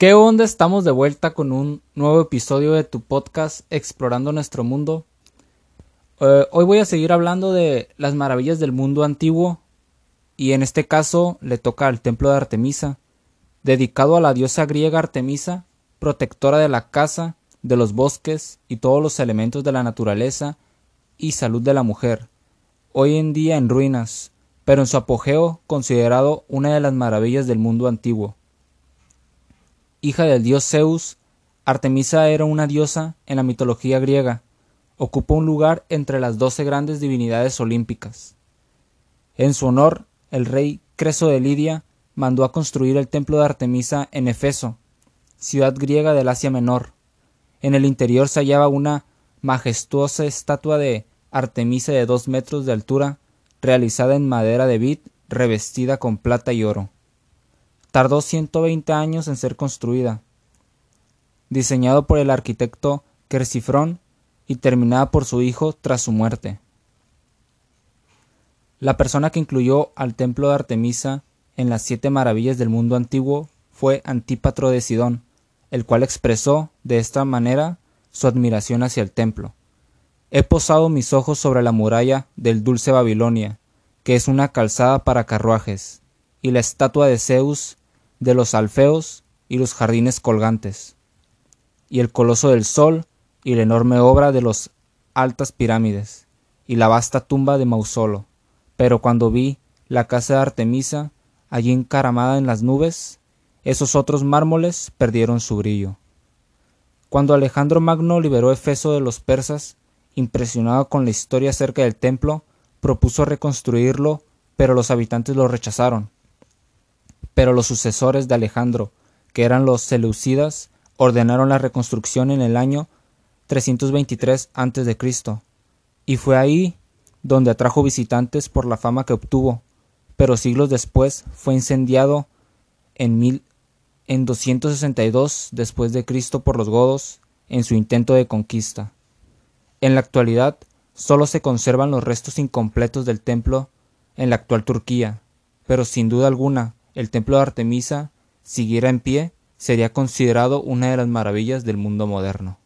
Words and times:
¿Qué 0.00 0.14
onda? 0.14 0.44
Estamos 0.44 0.84
de 0.84 0.92
vuelta 0.92 1.34
con 1.34 1.52
un 1.52 1.82
nuevo 1.94 2.22
episodio 2.22 2.72
de 2.72 2.84
tu 2.84 3.02
podcast 3.02 3.66
Explorando 3.68 4.32
nuestro 4.32 4.64
mundo. 4.64 5.04
Eh, 6.20 6.46
hoy 6.52 6.64
voy 6.64 6.78
a 6.78 6.86
seguir 6.86 7.12
hablando 7.12 7.52
de 7.52 7.90
las 7.98 8.14
maravillas 8.14 8.58
del 8.58 8.72
mundo 8.72 9.04
antiguo 9.04 9.60
y 10.38 10.52
en 10.52 10.62
este 10.62 10.88
caso 10.88 11.36
le 11.42 11.58
toca 11.58 11.86
al 11.86 12.00
templo 12.00 12.30
de 12.30 12.36
Artemisa, 12.38 12.98
dedicado 13.62 14.16
a 14.16 14.22
la 14.22 14.32
diosa 14.32 14.64
griega 14.64 14.98
Artemisa, 14.98 15.66
protectora 15.98 16.56
de 16.56 16.70
la 16.70 16.88
casa, 16.88 17.36
de 17.60 17.76
los 17.76 17.92
bosques 17.92 18.58
y 18.68 18.76
todos 18.76 19.02
los 19.02 19.20
elementos 19.20 19.64
de 19.64 19.72
la 19.72 19.82
naturaleza 19.82 20.56
y 21.18 21.32
salud 21.32 21.60
de 21.60 21.74
la 21.74 21.82
mujer, 21.82 22.30
hoy 22.92 23.16
en 23.16 23.34
día 23.34 23.58
en 23.58 23.68
ruinas, 23.68 24.32
pero 24.64 24.80
en 24.80 24.86
su 24.86 24.96
apogeo 24.96 25.60
considerado 25.66 26.46
una 26.48 26.72
de 26.72 26.80
las 26.80 26.94
maravillas 26.94 27.46
del 27.46 27.58
mundo 27.58 27.86
antiguo. 27.86 28.36
Hija 30.02 30.24
del 30.24 30.42
dios 30.42 30.64
Zeus, 30.64 31.18
Artemisa 31.66 32.30
era 32.30 32.46
una 32.46 32.66
diosa 32.66 33.16
en 33.26 33.36
la 33.36 33.42
mitología 33.42 33.98
griega, 33.98 34.42
ocupa 34.96 35.34
un 35.34 35.44
lugar 35.44 35.84
entre 35.90 36.20
las 36.20 36.38
doce 36.38 36.64
grandes 36.64 37.00
divinidades 37.00 37.60
olímpicas. 37.60 38.34
En 39.36 39.52
su 39.52 39.66
honor, 39.66 40.06
el 40.30 40.46
rey 40.46 40.80
Creso 40.96 41.28
de 41.28 41.40
Lidia 41.40 41.84
mandó 42.14 42.44
a 42.44 42.52
construir 42.52 42.96
el 42.96 43.08
templo 43.08 43.36
de 43.38 43.44
Artemisa 43.44 44.08
en 44.10 44.26
Efeso, 44.26 44.78
ciudad 45.36 45.74
griega 45.76 46.14
del 46.14 46.28
Asia 46.28 46.50
Menor. 46.50 46.94
En 47.60 47.74
el 47.74 47.84
interior 47.84 48.30
se 48.30 48.40
hallaba 48.40 48.68
una 48.68 49.04
majestuosa 49.42 50.24
estatua 50.24 50.78
de 50.78 51.04
Artemisa 51.30 51.92
de 51.92 52.06
dos 52.06 52.26
metros 52.26 52.64
de 52.64 52.72
altura, 52.72 53.18
realizada 53.60 54.14
en 54.14 54.26
madera 54.26 54.66
de 54.66 54.78
vid, 54.78 54.98
revestida 55.28 55.98
con 55.98 56.16
plata 56.16 56.54
y 56.54 56.64
oro. 56.64 56.88
Tardó 57.90 58.20
120 58.20 58.92
años 58.92 59.26
en 59.28 59.36
ser 59.36 59.56
construida. 59.56 60.22
Diseñado 61.48 62.06
por 62.06 62.18
el 62.18 62.30
arquitecto 62.30 63.04
Quercifrón 63.28 64.00
y 64.46 64.56
terminada 64.56 65.10
por 65.10 65.24
su 65.24 65.42
hijo 65.42 65.72
tras 65.72 66.02
su 66.02 66.12
muerte. 66.12 66.60
La 68.78 68.96
persona 68.96 69.30
que 69.30 69.40
incluyó 69.40 69.92
al 69.94 70.14
templo 70.14 70.48
de 70.48 70.54
Artemisa 70.54 71.22
en 71.56 71.68
las 71.68 71.82
siete 71.82 72.10
maravillas 72.10 72.58
del 72.58 72.68
mundo 72.68 72.96
antiguo 72.96 73.48
fue 73.70 74.02
Antípatro 74.04 74.70
de 74.70 74.80
Sidón, 74.80 75.22
el 75.70 75.84
cual 75.84 76.02
expresó 76.02 76.70
de 76.82 76.98
esta 76.98 77.24
manera 77.24 77.78
su 78.10 78.26
admiración 78.26 78.82
hacia 78.82 79.02
el 79.02 79.12
templo. 79.12 79.54
He 80.30 80.42
posado 80.42 80.88
mis 80.88 81.12
ojos 81.12 81.38
sobre 81.38 81.62
la 81.62 81.72
muralla 81.72 82.26
del 82.36 82.62
dulce 82.64 82.92
Babilonia, 82.92 83.58
que 84.02 84.14
es 84.14 84.28
una 84.28 84.48
calzada 84.52 85.04
para 85.04 85.24
carruajes, 85.24 86.02
y 86.40 86.52
la 86.52 86.60
estatua 86.60 87.06
de 87.06 87.18
Zeus, 87.18 87.76
de 88.20 88.34
los 88.34 88.54
alfeos 88.54 89.24
y 89.48 89.58
los 89.58 89.74
jardines 89.74 90.20
colgantes, 90.20 90.96
y 91.88 92.00
el 92.00 92.12
coloso 92.12 92.50
del 92.50 92.64
sol, 92.64 93.06
y 93.42 93.54
la 93.54 93.62
enorme 93.62 93.98
obra 93.98 94.30
de 94.30 94.42
los 94.42 94.70
altas 95.14 95.52
pirámides, 95.52 96.28
y 96.66 96.76
la 96.76 96.86
vasta 96.86 97.20
tumba 97.20 97.58
de 97.58 97.64
Mausolo. 97.64 98.26
Pero 98.76 99.00
cuando 99.00 99.30
vi 99.30 99.58
la 99.88 100.06
casa 100.06 100.34
de 100.34 100.40
Artemisa, 100.40 101.10
allí 101.48 101.72
encaramada 101.72 102.38
en 102.38 102.46
las 102.46 102.62
nubes, 102.62 103.18
esos 103.64 103.96
otros 103.96 104.22
mármoles 104.22 104.92
perdieron 104.96 105.40
su 105.40 105.56
brillo. 105.56 105.96
Cuando 107.08 107.34
Alejandro 107.34 107.80
Magno 107.80 108.20
liberó 108.20 108.52
Efeso 108.52 108.92
de 108.92 109.00
los 109.00 109.18
persas, 109.18 109.76
impresionado 110.14 110.88
con 110.88 111.04
la 111.04 111.10
historia 111.10 111.50
acerca 111.50 111.82
del 111.82 111.96
templo, 111.96 112.44
propuso 112.80 113.24
reconstruirlo, 113.24 114.22
pero 114.56 114.74
los 114.74 114.90
habitantes 114.90 115.34
lo 115.36 115.48
rechazaron. 115.48 116.10
Pero 117.40 117.54
los 117.54 117.68
sucesores 117.68 118.28
de 118.28 118.34
Alejandro, 118.34 118.92
que 119.32 119.44
eran 119.44 119.64
los 119.64 119.80
Seleucidas, 119.80 120.68
ordenaron 120.98 121.48
la 121.48 121.56
reconstrucción 121.56 122.30
en 122.30 122.42
el 122.42 122.54
año 122.54 122.86
323 123.46 124.50
a.C., 124.52 124.98
y 126.04 126.16
fue 126.18 126.36
ahí 126.36 126.76
donde 127.22 127.50
atrajo 127.50 127.82
visitantes 127.82 128.50
por 128.50 128.66
la 128.66 128.76
fama 128.76 129.06
que 129.06 129.14
obtuvo, 129.14 129.62
pero 130.16 130.36
siglos 130.36 130.68
después 130.68 131.24
fue 131.32 131.54
incendiado 131.54 132.26
en, 132.94 133.18
mil, 133.18 133.42
en 134.06 134.26
262 134.26 135.48
después 135.52 135.94
de 135.94 136.04
por 136.44 136.58
los 136.58 136.68
godos 136.68 137.20
en 137.48 137.64
su 137.64 137.74
intento 137.74 138.12
de 138.12 138.26
conquista. 138.26 138.92
En 139.80 139.94
la 139.94 140.00
actualidad 140.00 140.58
solo 140.92 141.26
se 141.26 141.40
conservan 141.40 141.90
los 141.90 142.04
restos 142.04 142.38
incompletos 142.38 143.06
del 143.06 143.22
templo 143.22 143.70
en 144.16 144.28
la 144.28 144.36
actual 144.36 144.62
Turquía, 144.62 145.22
pero 145.66 145.86
sin 145.86 146.10
duda 146.10 146.28
alguna 146.28 146.74
el 146.94 147.10
templo 147.10 147.36
de 147.36 147.42
Artemisa 147.42 148.10
siguiera 148.42 148.88
en 148.88 149.00
pie 149.00 149.32
sería 149.56 149.92
considerado 149.92 150.62
una 150.62 150.90
de 150.90 150.96
las 150.96 151.08
maravillas 151.08 151.64
del 151.64 151.76
mundo 151.76 152.06
moderno. 152.06 152.58